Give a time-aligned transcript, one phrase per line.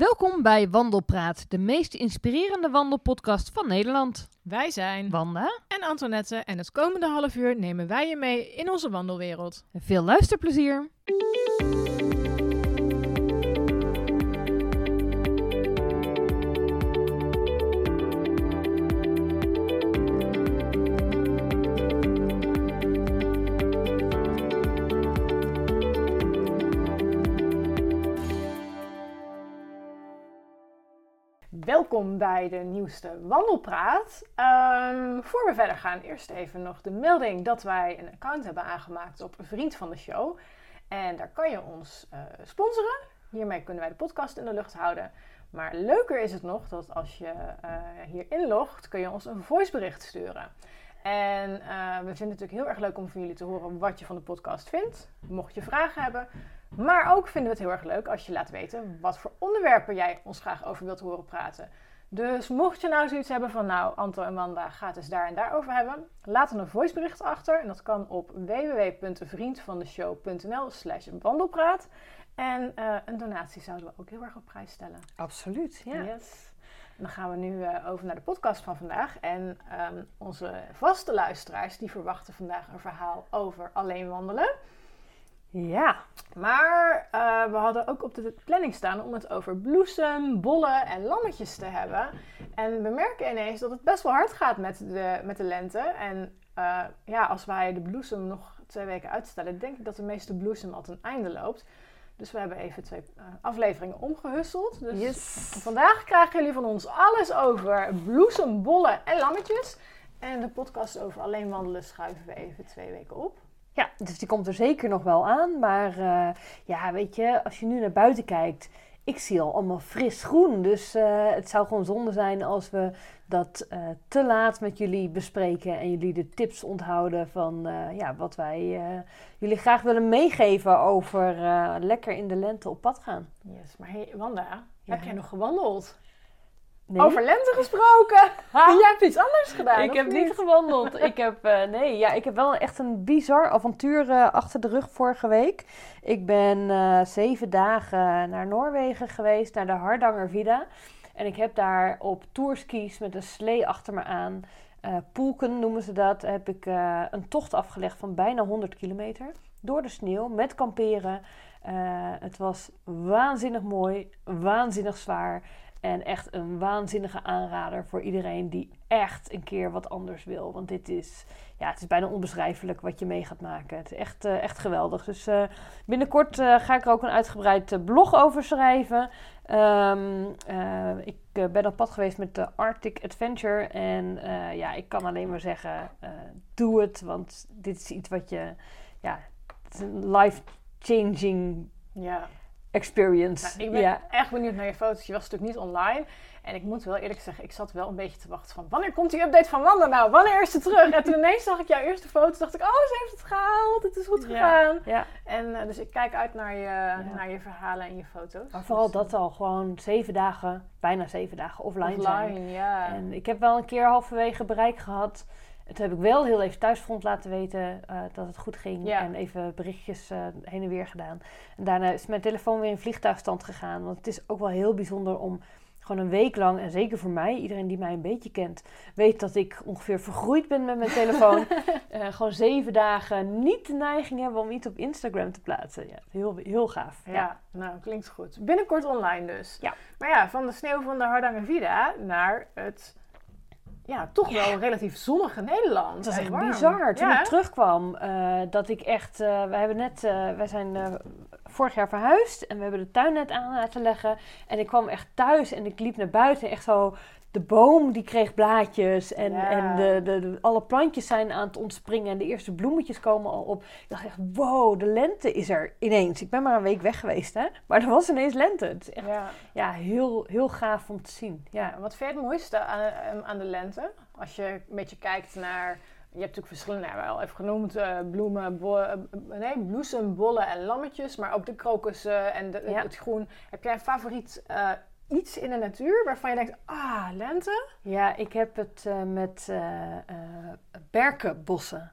[0.00, 4.28] Welkom bij Wandelpraat, de meest inspirerende wandelpodcast van Nederland.
[4.42, 8.70] Wij zijn Wanda en Antoinette en het komende half uur nemen wij je mee in
[8.70, 9.64] onze wandelwereld.
[9.74, 10.88] veel luisterplezier.
[32.20, 34.22] Bij de nieuwste Wandelpraat.
[34.34, 38.64] Ehm, voor we verder gaan, eerst even nog de melding dat wij een account hebben
[38.64, 40.38] aangemaakt op Vriend van de Show.
[40.88, 42.98] En daar kan je ons eh, sponsoren.
[43.30, 45.10] Hiermee kunnen wij de podcast in de lucht houden.
[45.50, 47.32] Maar leuker is het nog dat als je
[47.64, 47.70] uh,
[48.06, 50.52] hier inlogt, kun je ons een voicebericht sturen.
[51.02, 53.98] En eh, we vinden het natuurlijk heel erg leuk om van jullie te horen wat
[53.98, 55.10] je van de podcast vindt.
[55.20, 56.28] Mocht je vragen hebben,
[56.68, 59.94] maar ook vinden we het heel erg leuk als je laat weten wat voor onderwerpen
[59.94, 61.70] jij ons graag over wilt horen praten.
[62.12, 65.34] Dus mocht je nou zoiets hebben van, nou, Anto en Wanda gaat het daar en
[65.34, 67.60] daar over hebben, laat dan een voicebericht achter.
[67.60, 71.88] En dat kan op www.vriendvandeshow.nl slash wandelpraat.
[72.34, 74.98] En uh, een donatie zouden we ook heel erg op prijs stellen.
[75.16, 76.02] Absoluut, ja.
[76.02, 76.52] Yes.
[76.96, 79.18] dan gaan we nu uh, over naar de podcast van vandaag.
[79.20, 79.58] En
[79.90, 84.56] um, onze vaste luisteraars, die verwachten vandaag een verhaal over alleen wandelen.
[85.50, 85.96] Ja.
[86.34, 91.04] Maar uh, we hadden ook op de planning staan om het over bloesem, bollen en
[91.04, 92.08] lammetjes te hebben.
[92.54, 95.78] En we merken ineens dat het best wel hard gaat met de, met de lente.
[95.78, 100.02] En uh, ja, als wij de bloesem nog twee weken uitstellen, denk ik dat de
[100.02, 101.64] meeste bloesem al ten einde loopt.
[102.16, 104.80] Dus we hebben even twee uh, afleveringen omgehusseld.
[104.80, 105.16] Dus yes.
[105.62, 109.76] vandaag krijgen jullie van ons alles over bloesem, bollen en lammetjes.
[110.18, 113.38] En de podcast over alleen wandelen schuiven we even twee weken op.
[113.80, 115.58] Ja, dus die komt er zeker nog wel aan.
[115.58, 116.28] Maar uh,
[116.64, 118.70] ja, weet je, als je nu naar buiten kijkt,
[119.04, 120.62] ik zie al allemaal fris groen.
[120.62, 122.90] Dus uh, het zou gewoon zonde zijn als we
[123.26, 128.34] dat uh, te laat met jullie bespreken en jullie de tips onthouden van ja, wat
[128.34, 128.80] wij
[129.38, 131.34] jullie graag willen meegeven over
[131.80, 133.28] lekker in de lente op pad gaan.
[133.42, 134.46] Yes, maar hey, Wanda,
[134.84, 134.94] ja.
[134.94, 135.98] heb jij nog gewandeld?
[136.90, 137.02] Nee.
[137.02, 138.30] Over lente gesproken.
[138.78, 139.82] Jij hebt iets anders gedaan.
[139.82, 140.24] Ik heb niet?
[140.24, 141.00] niet gewandeld.
[141.10, 144.68] ik heb, uh, nee, ja, ik heb wel echt een bizar avontuur uh, achter de
[144.68, 145.64] rug vorige week.
[146.02, 150.66] Ik ben uh, zeven dagen naar Noorwegen geweest, naar de Hardangervidda.
[151.14, 154.42] En ik heb daar op tourskis met een slee achter me aan,
[155.12, 156.66] poelken noemen ze dat, heb ik
[157.10, 159.32] een tocht afgelegd van bijna 100 kilometer.
[159.60, 161.22] Door de sneeuw, met kamperen.
[162.20, 165.42] het was waanzinnig mooi, waanzinnig zwaar.
[165.80, 170.52] En echt een waanzinnige aanrader voor iedereen die echt een keer wat anders wil.
[170.52, 171.24] Want dit is,
[171.58, 173.76] ja, het is bijna onbeschrijfelijk wat je mee gaat maken.
[173.76, 175.04] Het is echt, uh, echt geweldig.
[175.04, 175.42] Dus uh,
[175.84, 179.10] binnenkort uh, ga ik er ook een uitgebreid blog over schrijven.
[179.50, 180.34] Um,
[181.04, 183.62] ik ben op pad geweest met de Arctic Adventure.
[183.62, 184.18] En
[184.56, 185.90] ja, ik kan alleen maar zeggen,
[186.54, 187.00] doe het.
[187.00, 188.54] Want dit is iets wat je,
[189.00, 189.18] ja,
[189.78, 191.68] een life-changing...
[191.92, 192.28] Ja
[192.70, 193.46] experience.
[193.46, 194.00] Nou, ik ben ja.
[194.10, 195.06] echt benieuwd naar je foto's.
[195.06, 196.04] Je was natuurlijk niet online.
[196.42, 198.66] En ik moet wel eerlijk zeggen, ik zat wel een beetje te wachten van...
[198.68, 200.10] Wanneer komt die update van Wanda nou?
[200.10, 200.90] Wanneer is ze terug?
[200.90, 202.38] En toen ineens zag ik jouw eerste foto.
[202.38, 203.82] dacht ik, oh, ze heeft het gehaald.
[203.82, 204.78] Het is goed gegaan.
[204.84, 205.06] Ja, ja.
[205.24, 208.52] En uh, dus ik kijk uit naar je, naar je verhalen en je foto's.
[208.52, 212.48] Maar vooral dus, dat al gewoon zeven dagen, bijna zeven dagen offline, offline zijn.
[212.48, 212.86] Ja.
[212.86, 215.26] En ik heb wel een keer halverwege bereik gehad...
[215.74, 218.86] Toen heb ik wel heel even thuisfront laten weten uh, dat het goed ging.
[218.86, 219.00] Ja.
[219.00, 221.20] En even berichtjes uh, heen en weer gedaan.
[221.56, 223.84] En daarna is mijn telefoon weer in vliegtuigstand gegaan.
[223.84, 225.40] Want het is ook wel heel bijzonder om
[225.90, 228.62] gewoon een week lang, en zeker voor mij, iedereen die mij een beetje kent,
[228.94, 231.46] weet dat ik ongeveer vergroeid ben met mijn telefoon.
[231.94, 235.88] uh, gewoon zeven dagen niet de neiging hebben om iets op Instagram te plaatsen.
[235.88, 237.02] Ja, heel, heel gaaf.
[237.04, 237.40] Ja, ja.
[237.50, 238.38] nou klinkt goed.
[238.40, 239.58] Binnenkort online dus.
[239.60, 239.74] Ja.
[239.98, 242.96] Maar ja, van de sneeuw van de Hardangervidda naar het
[243.90, 246.04] ja, toch wel relatief zonnige Nederland.
[246.04, 246.50] Dat is echt warm.
[246.50, 246.94] bizar.
[246.94, 249.20] Toen ik terugkwam, uh, dat ik echt...
[249.20, 250.04] Uh, we hebben net...
[250.04, 250.98] Uh, wij zijn
[251.44, 254.18] vorig jaar verhuisd en we hebben de tuin net aan laten leggen.
[254.46, 256.50] En ik kwam echt thuis en ik liep naar buiten.
[256.50, 256.94] Echt zo...
[257.30, 259.50] De boom die kreeg blaadjes en, ja.
[259.50, 263.30] en de, de, de, alle plantjes zijn aan het ontspringen en de eerste bloemetjes komen
[263.30, 263.62] al op.
[263.62, 266.22] Ik dacht echt, wow, de lente is er ineens.
[266.22, 267.46] Ik ben maar een week weg geweest, hè.
[267.66, 268.66] Maar er was ineens lente.
[268.66, 269.30] Het is echt ja.
[269.52, 271.46] ja heel, heel gaaf om te zien.
[271.50, 271.76] Ja.
[271.80, 273.90] Wat vind je het mooiste aan, aan de lente?
[274.18, 275.78] Als je een beetje kijkt naar...
[276.12, 278.92] Je hebt natuurlijk verschillende, nou, wel even genoemd, uh, bloemen, bo- uh,
[279.38, 281.16] nee, bloesem, bollen en lammetjes.
[281.16, 283.28] Maar ook de krokussen en de, het groen.
[283.50, 284.70] Heb jij een favoriet uh,
[285.10, 287.68] iets in de natuur waarvan je denkt, ah, lente?
[287.82, 289.56] Ja, ik heb het uh, met uh,
[290.10, 290.52] uh,
[290.90, 291.92] berkenbossen.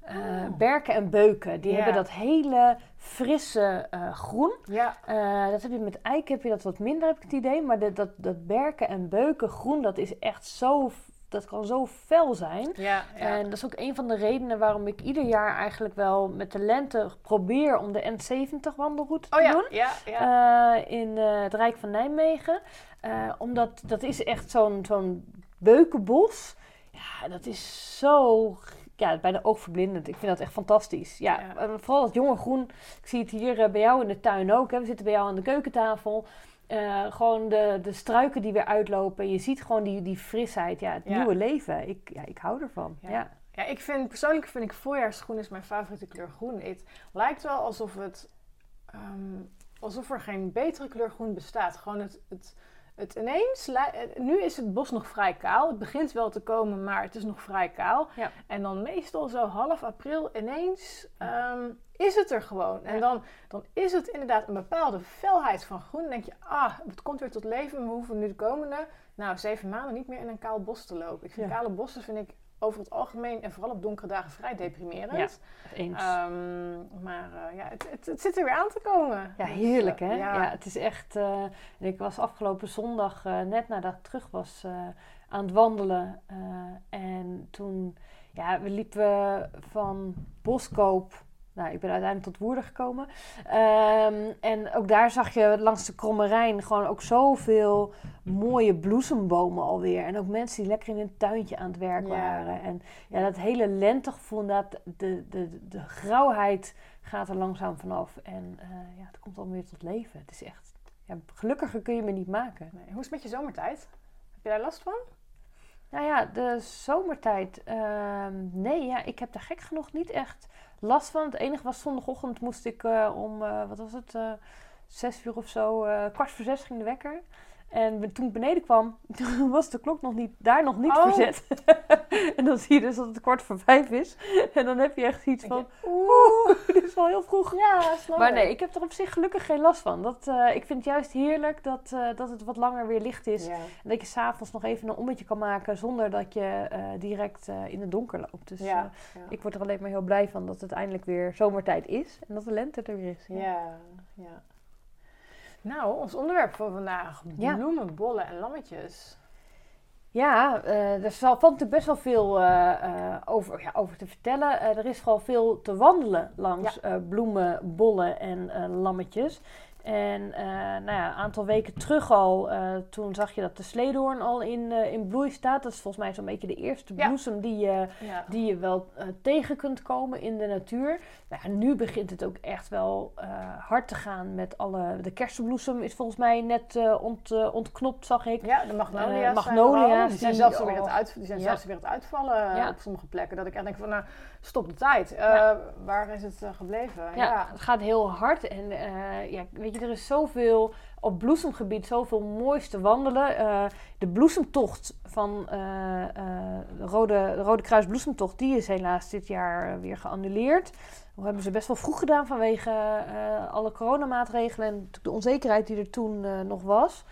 [0.00, 0.56] Eh, Oh.
[0.56, 1.76] berken en beuken, die Ja.
[1.76, 4.52] hebben dat hele frisse eh, groen.
[4.64, 4.96] Ja.
[5.06, 7.62] Eh, dat heb je met eiken heb je dat wat minder, heb ik het idee.
[7.62, 10.90] Maar de, dat, dat berken en beuken groen, dat is echt zo...
[11.30, 12.72] Dat kan zo fel zijn.
[12.74, 16.28] Ja, En dat is ook een van de redenen waarom ik ieder jaar eigenlijk wel
[16.28, 19.64] met de lente probeer om de N70 wandelroute te oh ja, doen.
[19.70, 20.74] ja, ja.
[20.76, 22.60] eh, in eh, het Rijk van Nijmegen.
[23.00, 26.54] Eh, omdat dat is echt zo'n zo'n beukenbos.
[26.90, 28.56] Ja, dat is zo
[28.96, 30.08] ja, bijna oogverblindend.
[30.08, 31.18] Ik vind dat echt fantastisch.
[31.18, 31.78] Ja, Ja.
[31.78, 32.62] vooral dat jonge groen.
[33.02, 34.70] Ik zie het hier bij jou in de tuin ook.
[34.70, 34.78] Hè.
[34.80, 36.24] We zitten bij jou aan de keukentafel.
[36.70, 39.30] Eh, gewoon de, de struiken die weer uitlopen.
[39.30, 40.80] Je ziet gewoon die, die frisheid.
[40.80, 41.16] Ja, het Ja.
[41.16, 41.88] nieuwe leven.
[41.88, 42.98] Ik, ja, ik hou ervan.
[43.00, 43.10] Ja.
[43.10, 43.30] Ja.
[43.52, 46.60] Ja, ik vind persoonlijk vind ik voorjaarsgroen is mijn favoriete kleur groen.
[46.60, 48.28] Het lijkt wel alsof het
[48.86, 49.42] ehm,
[49.80, 51.76] alsof er geen betere kleur groen bestaat.
[51.76, 52.56] Gewoon het, het,
[53.00, 53.68] het ineens.
[53.68, 55.68] eh, Nu is het bos nog vrij kaal.
[55.68, 58.08] Het begint wel te komen, maar het is nog vrij kaal.
[58.16, 58.30] Ja.
[58.46, 62.84] En dan meestal zo half april ineens ehm, is het er gewoon.
[62.84, 63.00] En Ja.
[63.00, 66.00] dan, dan is het inderdaad een bepaalde felheid van groen.
[66.00, 67.82] Dan denk je, ah, het komt weer tot leven.
[67.82, 70.94] We hoeven nu de komende, nou, zeven maanden niet meer in een kaal bos te
[70.96, 71.26] lopen.
[71.26, 74.54] Ik vind kale bossen vind ik over het algemeen en vooral op donkere dagen vrij
[74.54, 75.40] deprimerend.
[75.72, 75.76] Ja.
[75.76, 75.98] Eens.
[75.98, 79.34] Ehm, maar eh, ja, het, het, het zit er weer aan te komen.
[79.38, 80.14] Ja, Dus, heerlijk eh, hè?
[80.14, 80.34] ja.
[80.34, 80.50] Ja.
[80.50, 81.16] het is echt...
[81.16, 84.66] en ik was afgelopen zondag, net nadat ik terug was,
[85.28, 86.22] aan het wandelen.
[86.88, 87.96] en toen,
[88.32, 91.28] ja, we liepen van Boskoop...
[91.60, 93.06] Nou, ik ben uiteindelijk tot Woerden gekomen.
[93.46, 97.92] Ehm, en ook daar zag je langs de Kromme Rijn gewoon ook zoveel
[98.22, 100.04] mooie bloesembomen alweer.
[100.04, 102.08] En ook mensen die lekker in een tuintje aan het werk Ja.
[102.12, 102.62] waren.
[102.62, 108.16] En ja, dat hele lentegevoel, inderdaad, de, de, de grauwheid gaat er langzaam vanaf.
[108.22, 108.68] En eh,
[108.98, 110.20] ja, het komt allemaal weer tot leven.
[110.20, 110.72] Het is echt,
[111.04, 112.70] ja, gelukkiger kun je me niet maken.
[112.72, 113.88] Nee, hoe is het met je zomertijd?
[114.34, 114.98] Heb je daar last van?
[115.90, 117.62] Nou ja, de zomertijd.
[117.64, 120.46] ehm, nee, ja, ik heb daar gek genoeg niet echt
[120.80, 121.24] last van.
[121.24, 124.32] Het enige was zondagochtend moest ik eh, om, eh, wat was het, eh,
[124.86, 125.80] zes uur of zo,
[126.12, 127.22] kwart voor zes ging de wekker.
[127.70, 131.02] En toen ik beneden kwam, toen was de klok nog niet, daar nog niet Oh.
[131.02, 131.44] verzet.
[132.36, 134.16] en dan zie je dus dat het kwart voor vijf is.
[134.54, 137.56] En dan heb je echt iets van, oeh, dit is wel heel vroeg.
[137.56, 140.02] Ja, snap Maar nee, ik heb er op zich gelukkig geen last van.
[140.02, 143.26] Dat, eh, ik vind het juist heerlijk dat, eh, dat het wat langer weer licht
[143.26, 143.46] is.
[143.46, 143.52] Ja.
[143.52, 147.48] En dat je s'avonds nog even een ommetje kan maken zonder dat je eh, direct
[147.68, 148.48] in het donker loopt.
[148.48, 149.20] Dus Ja, ja.
[149.28, 152.18] ik word er alleen maar heel blij van dat het eindelijk weer zomertijd is.
[152.28, 153.26] En dat de lente er weer is.
[153.28, 153.78] Ja,
[154.14, 154.42] ja.
[155.60, 157.22] Nou, ons onderwerp voor vandaag.
[157.36, 157.54] Ja.
[157.54, 159.18] Bloemen, bollen en lammetjes.
[160.12, 164.06] Ja, eh, er zal, valt natuurlijk best wel veel eh, eh, over, ja, over te
[164.06, 164.60] vertellen.
[164.60, 169.40] Er is vooral veel te wandelen langs bloemen, bollen en lammetjes.
[169.82, 173.62] En eh, nou ja, een aantal weken terug al, eh, toen zag je dat de
[173.62, 175.62] sleedoorn al in, eh, in bloei staat.
[175.62, 177.06] Dat is volgens mij zo'n beetje de eerste Ja.
[177.06, 178.24] bloesem die je, Ja.
[178.28, 178.88] die je wel
[179.22, 181.00] tegen kunt komen in de natuur.
[181.28, 183.12] Nou nu begint het ook echt wel
[183.58, 184.96] hard te gaan met alle...
[185.00, 188.46] De kersenbloesem is volgens mij net ont, ontknopt, zag ik.
[188.46, 190.08] Ja, de magnolia's, zijn magnolia's, al.
[190.08, 190.86] die zijn, zelfs alweer aan oh.
[190.86, 191.44] het, uit, die zijn Ja.
[191.44, 193.36] zelfs weer het uitvallen op sommige plekken.
[193.36, 194.04] Dat ik echt denk van, nou,
[194.40, 195.12] stop de tijd.
[195.14, 195.58] Eh, Ja.
[195.84, 197.02] Waar is het eh, gebleven?
[197.16, 197.46] Ja, Ja.
[197.52, 198.48] het gaat heel hard.
[198.48, 203.34] En eh, ja, weet je, er is zoveel op bloesemgebied, zoveel moois te wandelen.
[203.98, 205.46] De bloesemtocht van
[206.76, 210.72] de, Rode, de Rode Kruis Bloesemtocht, die is helaas dit jaar weer geannuleerd.
[211.14, 212.70] Dat hebben ze best wel vroeg gedaan vanwege
[213.50, 217.04] alle coronamaatregelen en de onzekerheid die er toen nog was.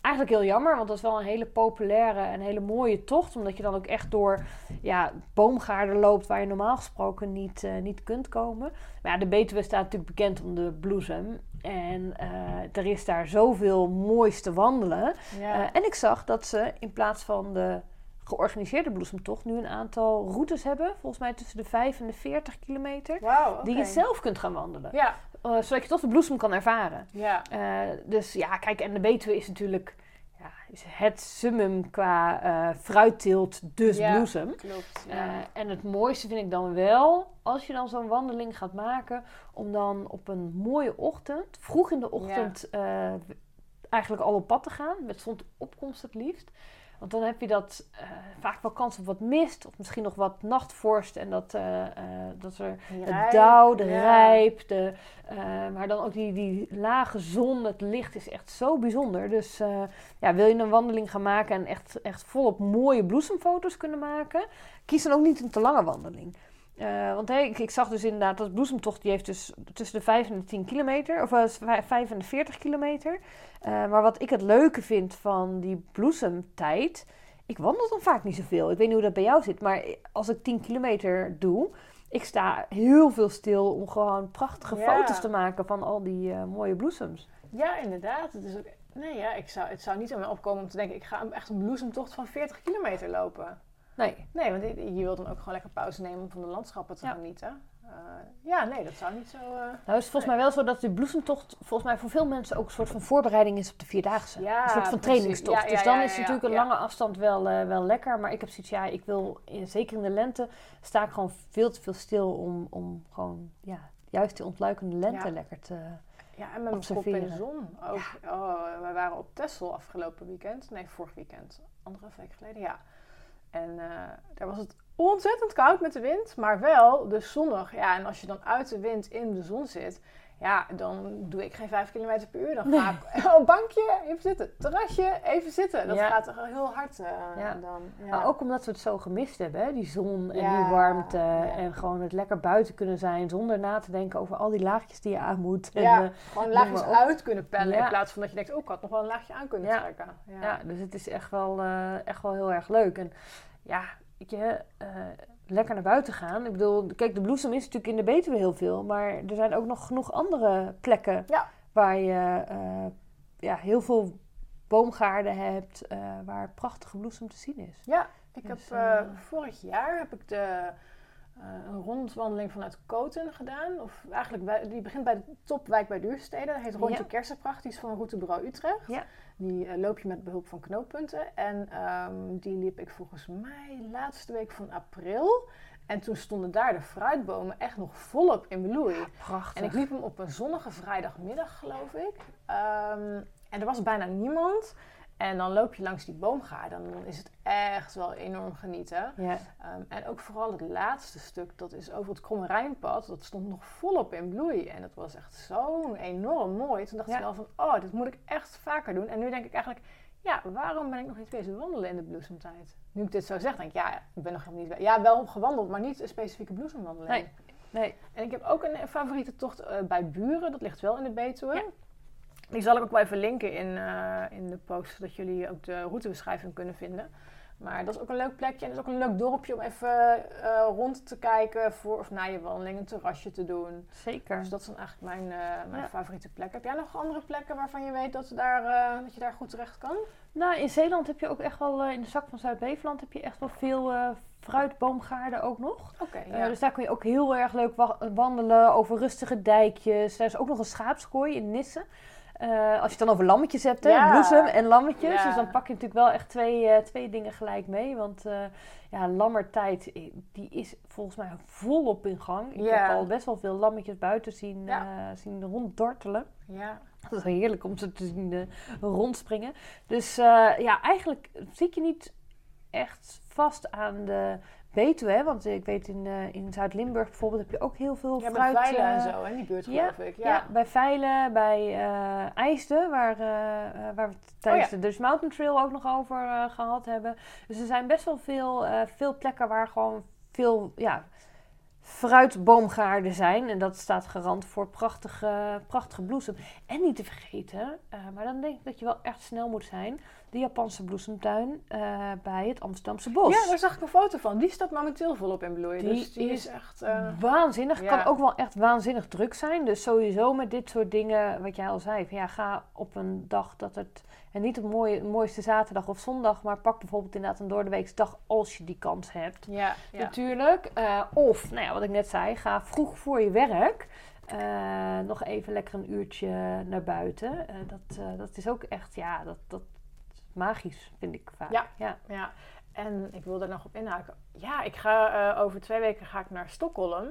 [0.00, 3.36] Eigenlijk heel jammer, want dat is wel een hele populaire en hele mooie tocht.
[3.36, 4.44] Omdat je dan ook echt door
[4.82, 8.72] ja, boomgaarden loopt waar je normaal gesproken niet, eh, niet kunt komen.
[9.02, 11.40] Maar ja, de Betuwe staat natuurlijk bekend om de bloesem.
[11.60, 15.14] En eh, er is daar zoveel moois te wandelen.
[15.38, 15.54] Ja.
[15.54, 17.80] Eh, en ik zag dat ze in plaats van de
[18.24, 20.92] georganiseerde bloesemtocht nu een aantal routes hebben.
[21.00, 23.18] Volgens mij tussen de 5 en de 40 kilometer.
[23.64, 24.90] Die je zelf kunt gaan wandelen.
[24.92, 27.08] Ja, Eh, zodat je toch de bloesem kan ervaren.
[27.10, 27.42] ja.
[27.50, 29.94] Eh, dus ja, kijk, en de Betuwe is natuurlijk
[30.38, 34.14] ja, is het summum qua eh fruitteelt, dus Ja.
[34.14, 34.54] bloesem.
[34.56, 35.06] Klopt.
[35.08, 35.44] Eh, Ja.
[35.52, 39.72] en het mooiste vind ik dan wel, als je dan zo'n wandeling gaat maken, om
[39.72, 42.68] dan op een mooie ochtend, vroeg in de ochtend,
[43.88, 46.50] eigenlijk al op pad te gaan, met zonsopkomst het liefst.
[46.98, 48.08] Want dan heb je dat eh,
[48.40, 51.92] vaak wel kans op wat mist, of misschien nog wat nachtvorst en dat, eh, eh,
[52.38, 54.00] dat er het dauw, de ja.
[54.00, 54.92] rijp, de,
[55.72, 59.28] maar dan ook die, die lage zon, het licht is echt zo bijzonder.
[59.28, 59.56] Dus
[60.18, 64.44] ja, wil je een wandeling gaan maken en echt, echt volop mooie bloesemfoto's kunnen maken,
[64.84, 66.36] kies dan ook niet een te lange wandeling.
[66.78, 70.04] Eh, want hey, ik, ik zag dus inderdaad dat bloesemtocht die heeft dus tussen de
[70.04, 73.12] 5 en de 10 kilometer, of uh, 5 en de 40 kilometer.
[73.14, 77.06] Uh, maar wat ik het leuke vind van die bloesemtijd,
[77.46, 78.70] ik wandel dan vaak niet zoveel.
[78.70, 81.70] Ik weet niet hoe dat bij jou zit, maar als ik 10 kilometer doe,
[82.08, 84.96] ik sta heel veel stil om gewoon prachtige Ja.
[84.96, 87.28] foto's te maken van al die eh, mooie bloesems.
[87.50, 88.32] Ja, inderdaad.
[88.32, 88.66] Het is ook...
[88.94, 90.96] Nee, ja, ik zou, het zou niet aan mij opkomen om te denken...
[90.96, 93.60] ik ga echt een bloesemtocht van 40 kilometer lopen.
[93.98, 96.96] Nee, Nee, want je, wilt dan ook gewoon lekker pauze nemen om van de landschappen
[96.96, 97.62] te genieten.
[97.84, 97.90] Eh,
[98.40, 99.36] ja, nee, dat zou niet zo...
[99.38, 99.42] eh,
[99.86, 102.56] nou is het volgens mij wel zo dat die bloesemtocht volgens mij voor veel mensen
[102.56, 104.42] ook een soort van voorbereiding is op de Vierdaagse.
[104.42, 105.62] Ja, een soort van trainingstocht.
[105.62, 108.20] Ja, dus dan is natuurlijk een lange afstand wel, eh, wel lekker.
[108.20, 110.48] Maar ik heb zoiets, ja, ik wil, in- zeker in de lente,
[110.80, 113.78] sta ik gewoon veel te veel stil om, om gewoon, ja,
[114.10, 115.74] juist die ontluikende lente lekker te...
[116.36, 118.30] Ja, en met mijn kop in de zon ook.
[118.30, 120.70] Oh, wij waren op Texel afgelopen weekend.
[120.70, 121.60] Nee, vorig weekend.
[121.82, 122.78] Anderhalf week geleden, ja.
[123.50, 123.86] En eh,
[124.34, 127.74] daar was het ontzettend koud met de wind, maar wel dus zonnig.
[127.74, 130.00] Ja, en als je dan uit de wind in de zon zit,
[130.40, 132.54] ja, dan doe ik geen 5 km per uur.
[132.54, 134.50] Dan ga ik, oh, bankje, even zitten.
[134.58, 135.88] Terrasje, even zitten.
[135.88, 136.08] Dat Ja.
[136.08, 137.54] gaat toch heel hard eh, Ja.
[137.60, 137.82] dan.
[137.96, 138.06] Ja.
[138.10, 139.72] Maar ook omdat we het zo gemist hebben, hè?
[139.72, 141.18] die zon en die warmte.
[141.56, 145.00] En gewoon het lekker buiten kunnen zijn zonder na te denken over al die laagjes
[145.00, 145.70] die je aan moet.
[145.72, 146.92] En, ja, eh, gewoon laagjes op.
[146.92, 149.06] uit kunnen pellen in plaats van dat je denkt, oh, ik had nog wel een
[149.06, 150.06] laagje aan kunnen trekken.
[150.26, 150.40] Ja.
[150.40, 152.98] ja, dus het is echt wel, eh, echt wel heel erg leuk.
[152.98, 153.12] En
[153.62, 153.82] ja,
[154.18, 154.88] weet je, eh,
[155.50, 156.46] lekker naar buiten gaan.
[156.46, 158.84] Ik bedoel, kijk, de bloesem is natuurlijk in de Betuwe heel veel.
[158.84, 161.48] Maar er zijn ook nog genoeg andere plekken Ja.
[161.72, 162.86] waar je eh,
[163.38, 164.18] ja, heel veel
[164.68, 165.86] boomgaarden hebt.
[165.86, 167.78] eh, waar prachtige bloesem te zien is.
[167.84, 170.70] Ja, ik Dus, heb eh, vorig jaar heb ik de,
[171.40, 173.80] een rondwandeling vanuit Koten gedaan.
[173.80, 176.46] Of eigenlijk, bij, die begint bij de topwijk bij Duurstede.
[176.46, 177.08] Dat heet Rondje Ja.
[177.08, 177.62] Kersenpracht.
[177.62, 178.86] Die is van Routebureau Utrecht.
[178.86, 179.04] Ja.
[179.36, 181.36] Die eh, loop je met behulp van knooppunten.
[181.36, 185.48] En ehm, die liep ik volgens mij laatste week van april.
[185.86, 188.94] En toen stonden daar de fruitbomen echt nog volop in bloei.
[189.18, 189.62] Prachtig.
[189.62, 192.14] En ik liep hem op een zonnige vrijdagmiddag, geloof ik.
[192.46, 194.74] Ehm, en er was bijna niemand.
[195.18, 196.90] En dan loop je langs die boomgaarden.
[196.92, 199.12] Dan is het echt wel enorm genieten.
[199.16, 199.38] Ja.
[199.60, 203.06] Ehm, en ook vooral het laatste stuk, dat is over het Kromme Rijnpad.
[203.06, 204.66] Dat stond nog volop in bloei.
[204.68, 206.84] En dat was echt zo enorm mooi.
[206.84, 207.16] Toen dacht Ja.
[207.16, 209.08] ik wel van, oh, dit moet ik echt vaker doen.
[209.08, 209.84] En nu denk ik eigenlijk,
[210.20, 212.76] ja, waarom ben ik nog niet bezig wandelen in de bloesemtijd?
[212.92, 214.78] Nu ik dit zo zeg, denk ik, ja, ik ben nog helemaal niet...
[214.78, 217.10] Ja, wel gewandeld, maar niet een specifieke bloesemwandeling.
[217.10, 217.28] Nee.
[217.70, 217.94] Nee.
[218.12, 220.50] En ik heb ook een favoriete tocht eh, bij Buren.
[220.50, 221.72] Dat ligt wel in de Betuwe.
[222.48, 225.64] Die zal ik ook wel even linken in, eh, in de post, zodat jullie ook
[225.64, 227.10] de routebeschrijving kunnen vinden.
[227.58, 229.60] Maar dat is ook een leuk plekje en dat is ook een leuk dorpje om
[229.60, 229.88] even
[230.42, 233.88] eh, rond te kijken voor of na je wandeling een terrasje te doen.
[233.90, 234.38] Zeker.
[234.38, 235.88] Dus dat zijn eigenlijk mijn, eh, mijn Ja.
[235.88, 236.54] favoriete plekken.
[236.60, 238.62] Heb jij nog andere plekken waarvan je weet dat, daar,
[239.02, 239.96] dat je daar goed terecht kan?
[240.32, 243.20] Nou, in Zeeland heb je ook echt wel, in de zak van Zuid-Beveland heb je
[243.20, 243.92] echt wel veel
[244.40, 245.92] fruitboomgaarden ook nog.
[246.00, 246.48] Oké, ja.
[246.48, 250.18] dus daar kun je ook heel erg leuk wa- wandelen over rustige dijkjes.
[250.18, 251.84] Er is ook nog een schaapskooi in Nissen.
[252.38, 254.10] Eh, als je het dan over lammetjes hebt, hè, Ja.
[254.10, 255.14] bloesem en lammetjes.
[255.14, 255.24] Ja.
[255.26, 257.96] Dus dan pak je natuurlijk wel echt twee, eh, twee dingen gelijk mee.
[257.96, 258.40] Want eh,
[258.90, 259.92] ja, lammertijd,
[260.32, 262.52] die is volgens mij volop in gang.
[262.54, 262.86] Ik Ja.
[262.86, 264.70] heb al best wel veel lammetjes buiten zien,
[265.14, 266.26] zien ronddortelen.
[266.46, 266.80] ja.
[267.10, 269.52] Dat is heerlijk om ze te zien rondspringen.
[269.86, 272.12] Dus ja, eigenlijk zit je niet
[272.70, 274.38] echt vast aan de
[274.72, 275.12] Betuwe.
[275.12, 275.24] Hè?
[275.24, 278.52] Want ik weet in, eh, in Zuid-Limburg bijvoorbeeld heb je ook heel veel Ja, fruit.
[278.52, 280.16] met Veilen en eh, zo, hè, die buurt ja, geloof ik.
[280.16, 280.28] ja.
[280.28, 280.44] Ja.
[280.50, 281.74] bij Veilen, bij
[282.34, 284.76] IJsden, waar, eh, waar we tijdens Oh ja.
[284.76, 287.16] de Dutch Mountain Trail ook nog over eh, gehad hebben.
[287.46, 288.64] Dus er zijn best wel veel,
[288.96, 291.04] veel plekken waar gewoon veel ja,
[291.88, 293.48] fruitboomgaarden zijn.
[293.48, 296.36] En dat staat garant voor prachtige, prachtige bloesem.
[296.66, 299.64] En niet te vergeten, eh, maar dan denk ik dat je wel echt snel moet
[299.64, 303.34] zijn, de Japanse bloesemtuin eh, bij het Amsterdamse Bos.
[303.34, 304.38] Ja, daar zag ik een foto van.
[304.38, 305.78] Die staat momenteel volop in bloei.
[305.80, 306.82] Die dus die is is, echt...
[306.82, 307.82] eh, Waanzinnig.
[307.82, 307.96] Ja.
[307.96, 309.64] Kan ook wel echt waanzinnig druk zijn.
[309.64, 312.06] Dus sowieso met dit soort dingen, wat jij al zei.
[312.10, 314.02] Ja, ga op een dag dat het...
[314.32, 316.42] En niet op mooie, mooiste zaterdag of zondag.
[316.42, 319.46] Maar pak bijvoorbeeld inderdaad een doordeweeksdag als je die kans hebt.
[319.50, 319.98] ja, ja.
[319.98, 320.70] Natuurlijk.
[320.74, 322.36] Eh, of, nou ja, wat ik net zei.
[322.36, 323.88] Ga vroeg voor je werk.
[324.26, 326.28] eh, nog even lekker een uurtje
[326.66, 327.48] naar buiten.
[327.48, 329.62] Eh, dat, dat is ook echt, ja, dat, dat
[330.12, 331.50] is magisch vind ik vaak.
[331.50, 331.66] Ja.
[331.76, 331.98] ja.
[332.08, 332.32] Ja,
[332.72, 334.14] en ik wil daar nog op inhaken.
[334.32, 337.08] Ja, ik ga over twee weken ga ik naar Stockholm.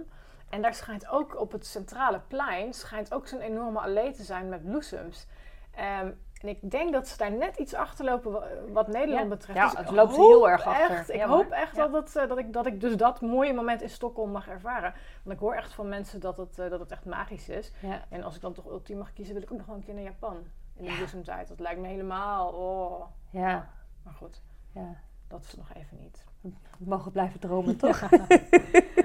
[0.49, 4.49] En daar schijnt ook op het centrale plein schijnt ook zo'n enorme allee te zijn
[4.49, 5.27] met bloesems.
[5.75, 9.27] Ehm, en ik denk dat ze daar net iets achterlopen wa- wat Nederland Ja.
[9.35, 9.57] betreft.
[9.59, 10.89] Ja, Dus het loopt heel erg achter.
[10.97, 11.87] Echt, ik Ja, hoop echt Ja.
[11.87, 14.93] dat, het, eh, dat, ik, dat ik dus dat mooie moment in Stockholm mag ervaren.
[15.23, 17.71] Want ik hoor echt van mensen dat het, eh, dat het echt magisch is.
[17.79, 18.01] ja.
[18.09, 19.93] En als ik dan toch ultiem mag kiezen, wil ik ook nog wel een keer
[19.93, 20.37] naar Japan.
[20.75, 21.47] In de bloesemtijd.
[21.47, 22.49] Dat lijkt me helemaal...
[22.51, 23.05] Oh.
[23.29, 23.69] ja.
[24.03, 24.41] Maar goed,
[24.73, 24.95] ja.
[25.27, 26.25] dat is nog even niet.
[26.41, 26.51] We
[26.85, 28.01] mogen blijven dromen, toch?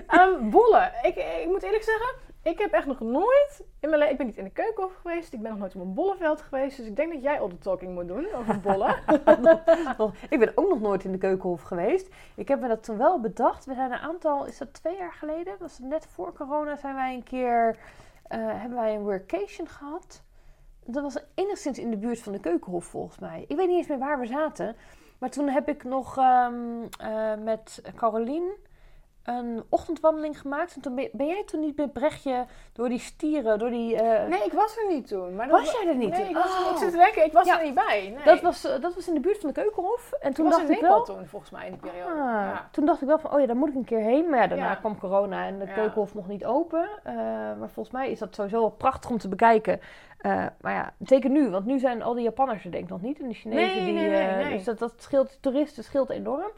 [0.06, 0.92] Ehm, bollen.
[1.02, 4.10] Ik, ik moet eerlijk zeggen, Ik heb echt nog nooit in mijn leven...
[4.10, 5.32] Ik ben niet in de keukenhof geweest.
[5.32, 6.76] Ik ben nog nooit op een bollenveld geweest.
[6.76, 8.96] Dus ik denk dat jij al de talking moet doen over bollen.
[10.30, 12.14] ik ben ook nog nooit in de keukenhof geweest.
[12.34, 13.64] Ik heb me dat toen wel bedacht.
[13.64, 15.56] We zijn een aantal, is dat twee jaar geleden?
[15.58, 17.78] Was het net voor corona zijn wij een keer...
[18.28, 20.22] eh, hebben wij een workation gehad.
[20.84, 23.44] Dat was enigszins in de buurt van de keukenhof volgens mij.
[23.48, 24.76] Ik weet niet eens meer waar we zaten.
[25.18, 26.54] Maar toen heb ik nog ehm,
[26.98, 28.52] eh, met Carolien
[29.24, 30.74] een ochtendwandeling gemaakt.
[30.74, 33.96] En toen ben, ben jij toen niet met Brechtje door die stieren, door die...
[33.96, 35.36] eh, Nee, ik was er niet toen.
[35.36, 36.10] Maar was jij er niet?
[36.10, 36.70] Nee, ik, was, Oh.
[36.70, 37.58] ik zit te denken, ik was Ja.
[37.58, 38.12] er niet bij.
[38.14, 38.24] Nee.
[38.24, 40.12] dat, was, eh, dat was in de buurt van de keukenhof.
[40.20, 41.04] En toen ik was dacht in ik wel...
[41.04, 42.10] toen, volgens mij, in die periode.
[42.10, 42.68] Ah, Ja.
[42.72, 44.28] Toen dacht ik wel van, oh ja, daar moet ik een keer heen.
[44.30, 44.74] Maar ja, daarna Ja.
[44.74, 46.88] kwam corona en de keukenhof mocht niet open.
[47.02, 47.14] Eh,
[47.58, 49.80] maar volgens mij is dat sowieso wel prachtig om te bekijken.
[50.60, 53.20] Maar ja, zeker nu, want nu zijn al die Japanners er denk ik nog niet.
[53.20, 56.50] En de Chinezen, Nee, die, dus dat, dat scheelt, de toeristen scheelt enorm.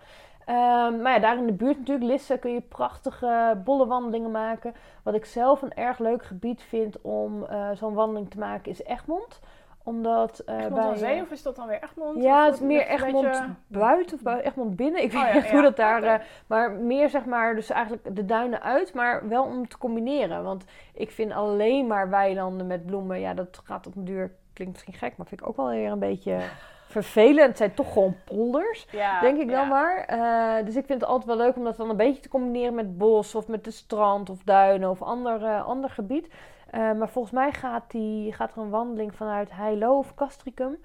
[0.45, 4.75] Ehm, maar ja, daar in de buurt natuurlijk, Lisse, kun je prachtige bollenwandelingen maken.
[5.03, 8.83] Wat ik zelf een erg leuk gebied vind om eh, zo'n wandeling te maken, is
[8.85, 9.41] Egmond.
[9.83, 10.85] Omdat eh, Egmond bij...
[10.85, 12.23] aan Zee of is dat dan weer Egmond?
[12.23, 15.03] Ja, het is meer Egmond beetje- buiten of Egmond binnen.
[15.03, 15.51] Ik weet Oh ja, niet ja.
[15.53, 16.03] hoe dat daar...
[16.03, 20.43] Eh, maar meer zeg maar, dus eigenlijk de duinen uit, maar wel om te combineren.
[20.45, 24.73] Want ik vind alleen maar weilanden met bloemen, ja, dat gaat op een duur, klinkt
[24.73, 26.39] misschien gek, maar vind ik ook wel weer een beetje
[26.97, 27.49] vervelend.
[27.49, 28.87] Het zijn toch gewoon polders.
[28.91, 29.69] Ja, Denk ik dan ja.
[29.69, 29.97] maar.
[29.97, 32.75] Eh, dus ik vind het altijd wel leuk om dat dan een beetje te combineren
[32.75, 36.29] met bos of met de strand of duinen of ander, eh, ander gebied.
[36.71, 40.79] Eh, maar volgens mij gaat, die, gaat er een wandeling vanuit Heilo of Castricum.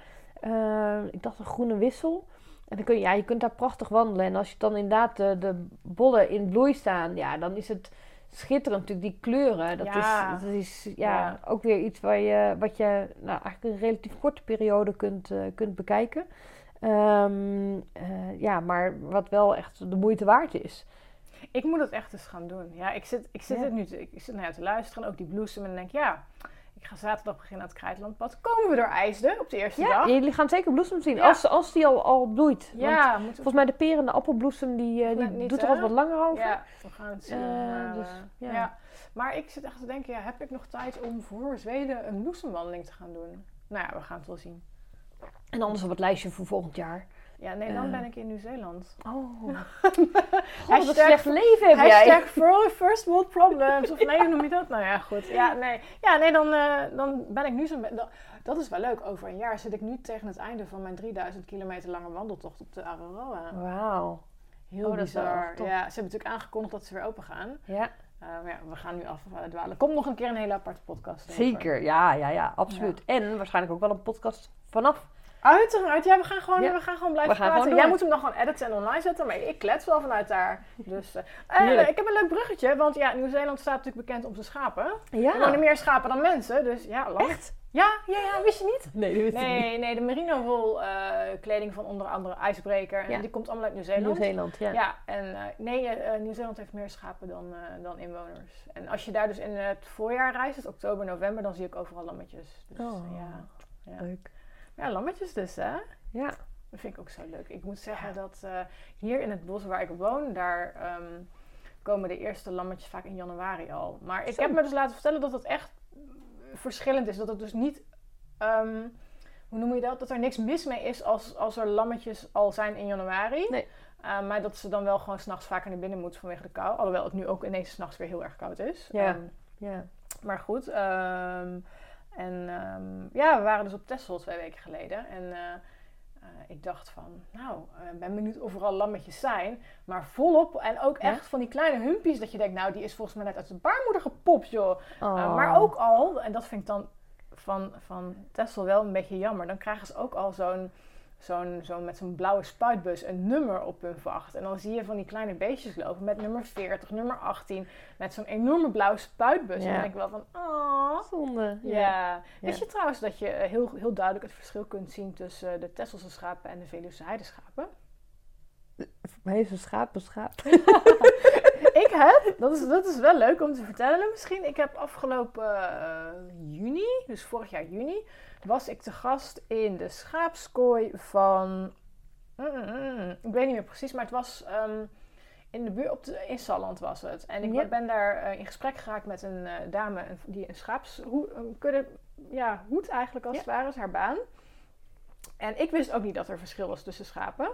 [1.12, 2.28] Ik dacht een groene wissel.
[2.68, 4.26] En dan kun je, ja, je kunt daar prachtig wandelen.
[4.26, 7.92] En als je dan inderdaad de, de bollen in bloei staan, ja, dan is het
[8.32, 9.78] schitterend natuurlijk, die kleuren.
[9.78, 10.36] Dat Ja.
[10.36, 11.40] is, dat is ja, Ja.
[11.46, 15.42] ook weer iets waar je, wat je nou, eigenlijk een relatief korte periode kunt, eh,
[15.56, 16.26] kunt bekijken.
[16.80, 20.86] Ehm, eh, ja, maar wat wel echt de moeite waard is.
[21.52, 22.72] Ik moet het echt eens gaan doen.
[22.74, 23.64] Ja, ik zit, ik zit Ja.
[23.64, 25.08] het nu te, ik zit nou ja, te luisteren.
[25.08, 25.66] Ook die bloesem.
[25.66, 26.24] En denk ja,
[26.80, 28.42] ik ga zaterdag beginnen aan het Krijtlandpad.
[28.42, 30.08] Komen we door IJsden op de eerste Ja, dag?
[30.08, 31.28] jullie gaan zeker bloesem zien Ja.
[31.28, 32.70] als, als die al, al bloeit.
[32.70, 33.34] Want Ja, we...
[33.34, 35.74] volgens mij de peren en de appelbloesem, die, eh, die niet, doet er hè?
[35.74, 36.44] altijd wat langer over.
[36.44, 37.38] Ja, we gaan het zien.
[37.38, 38.52] Eh, maar, dus, eh, ja.
[38.52, 38.78] ja.
[39.14, 42.22] Maar ik zit echt te denken, ja, heb ik nog tijd om voor Zweden een
[42.22, 43.46] bloesemwandeling te gaan doen?
[43.68, 44.64] Nou ja, we gaan het wel zien.
[45.50, 47.08] En anders op het lijstje voor volgend jaar.
[47.40, 47.92] Ja, nee, dan Eh.
[47.92, 48.98] ben ik in Nieuw-Zeeland.
[49.08, 49.44] Oh,
[49.82, 50.10] wat een
[50.68, 51.90] Hashtag- slecht leven heb jij.
[52.08, 53.92] Hashtag for first world problems.
[53.92, 54.70] Of nee, hoe noem je dat?
[54.70, 55.28] Nou ja, goed.
[55.28, 57.82] Ja, nee, ja, nee dan, eh, dan ben ik nu zo'n...
[57.82, 58.08] be-
[58.44, 59.02] Dat, is wel leuk.
[59.06, 62.62] Over een jaar zit ik nu tegen het einde van mijn 3000 kilometer lange wandeltocht
[62.62, 63.52] op de Araroa.
[63.54, 64.22] Wauw.
[64.70, 65.54] Heel Oh, bizar.
[65.56, 67.58] Ja, ze hebben natuurlijk aangekondigd dat ze weer open gaan.
[67.66, 69.78] Ja, maar ja, we gaan nu afdwalen.
[69.78, 71.22] Komt nog een keer een hele aparte podcast.
[71.30, 71.44] over.
[71.44, 71.82] zeker.
[71.82, 73.06] Ja, ja, ja, absoluut.
[73.06, 75.08] En waarschijnlijk ook wel een podcast vanaf.
[75.42, 76.04] Uiteraard.
[76.06, 76.74] Ja, we gaan gewoon, Ja.
[76.74, 77.64] we gaan gewoon blijven gaan praten.
[77.64, 79.28] gewoon Jij moet hem dan gewoon editen en online zetten.
[79.28, 80.66] Maar ik klets wel vanuit daar.
[80.76, 81.24] Dus, eh,
[81.80, 82.76] eh, ik heb een leuk bruggetje.
[82.76, 84.92] Want ja, Nieuw-Zeeland staat natuurlijk bekend om zijn schapen.
[85.10, 85.34] Ja.
[85.34, 86.64] Er wonen meer schapen dan mensen.
[86.64, 87.30] Dus ja, lang.
[87.30, 87.58] Echt?
[87.72, 88.94] Ja, ja, ja, wist je niet?
[88.94, 89.60] Nee, dat wist ik niet.
[89.60, 90.88] Nee, nee, de merino wool eh,
[91.42, 93.04] kleding van onder andere IJsbreker.
[93.04, 93.20] En Ja.
[93.20, 94.06] die komt allemaal uit Nieuw-Zeeland.
[94.06, 94.72] Nieuw-Zeeland, ja.
[94.72, 98.66] Ja, en nee, Nieuw-Zeeland heeft meer schapen dan, dan inwoners.
[98.74, 101.76] En als je daar dus in het voorjaar reist, dus oktober, november, dan zie ik
[101.76, 102.66] overal lammetjes.
[102.68, 103.04] Dus Oh.
[103.18, 103.46] ja.
[103.94, 104.02] ja.
[104.02, 104.30] Leuk.
[104.80, 105.76] Ja, lammetjes dus, hè?
[106.12, 106.28] Ja.
[106.70, 107.50] Dat vind ik ook zo leuk.
[107.50, 108.60] Ik moet zeggen dat eh,
[108.98, 111.22] hier in het bos waar ik woon, daar ehm,
[111.82, 114.00] komen de eerste lammetjes vaak in januari al.
[114.02, 114.42] Maar ik Zo.
[114.42, 115.72] heb me dus laten vertellen dat het echt
[116.54, 117.18] verschillend is.
[117.18, 117.84] Dat het dus niet,
[118.38, 118.82] ehm,
[119.50, 120.00] hoe noem je dat?
[120.00, 123.48] Dat er niks mis mee is als, als er lammetjes al zijn in januari.
[123.50, 123.68] Nee.
[124.02, 126.78] Eh, maar dat ze dan wel gewoon s'nachts vaker naar binnen moeten vanwege de kou.
[126.78, 128.90] Alhoewel het nu ook ineens s'nachts weer heel erg koud is.
[128.92, 129.06] Ja.
[129.06, 129.22] Ehm,
[129.58, 129.86] Ja.
[130.24, 130.68] maar goed.
[130.68, 131.60] ehm,
[132.20, 135.08] en ehm, ja, we waren dus op Texel twee weken geleden.
[135.08, 135.54] En eh,
[136.20, 139.62] eh, ik dacht van, nou, eh, ik ben benieuwd of er al lammetjes zijn.
[139.86, 140.56] Maar volop.
[140.56, 143.26] En ook echt van die kleine humpies dat je denkt, nou, die is volgens mij
[143.26, 144.80] net uit de baarmoeder gepopt, joh.
[145.00, 145.36] Oh.
[145.36, 146.90] maar ook al, en dat vind ik dan
[147.34, 149.48] van, van Tessel wel een beetje jammer.
[149.48, 150.72] Dan krijgen ze ook al zo'n,
[151.20, 154.36] zo'n, zo'n met zo'n blauwe spuitbus een nummer op hun vacht.
[154.36, 157.68] En dan zie je van die kleine beestjes lopen met nummer 40, nummer 18.
[157.98, 159.64] Met zo'n enorme blauwe spuitbus.
[159.64, 160.70] En dan denk ik wel van, oh.
[161.10, 161.60] Zonde.
[161.64, 162.24] Ja.
[162.42, 162.50] Ja.
[162.50, 165.74] je trouwens dat je eh, heel, heel duidelijk het verschil kunt zien tussen eh, de
[165.74, 167.68] Tesselse schapen en de Veluwse heideschapen?
[168.78, 170.42] Voor mij is een schaap een schaap.
[171.62, 174.48] ik heb, dat is, dat is wel leuk om te vertellen misschien.
[174.48, 176.06] Ik heb afgelopen eh,
[176.50, 178.08] juni, dus vorig jaar juni,
[178.44, 181.74] was ik te gast in de schaapskooi van.
[182.36, 184.84] mm, mm, mm, ik weet niet meer precies, maar het was ehm,
[185.50, 187.26] in de buurt, op de, in Salland was het.
[187.26, 187.66] En ik Ja.
[187.66, 191.86] ben daar eh, in gesprek geraakt met een eh, dame een- die een schaapskudde,
[192.30, 193.42] ja, hoed eigenlijk als Ja.
[193.42, 194.18] het ware, is haar baan.
[195.38, 197.50] En ik wist ook niet dat er verschil was tussen schapen.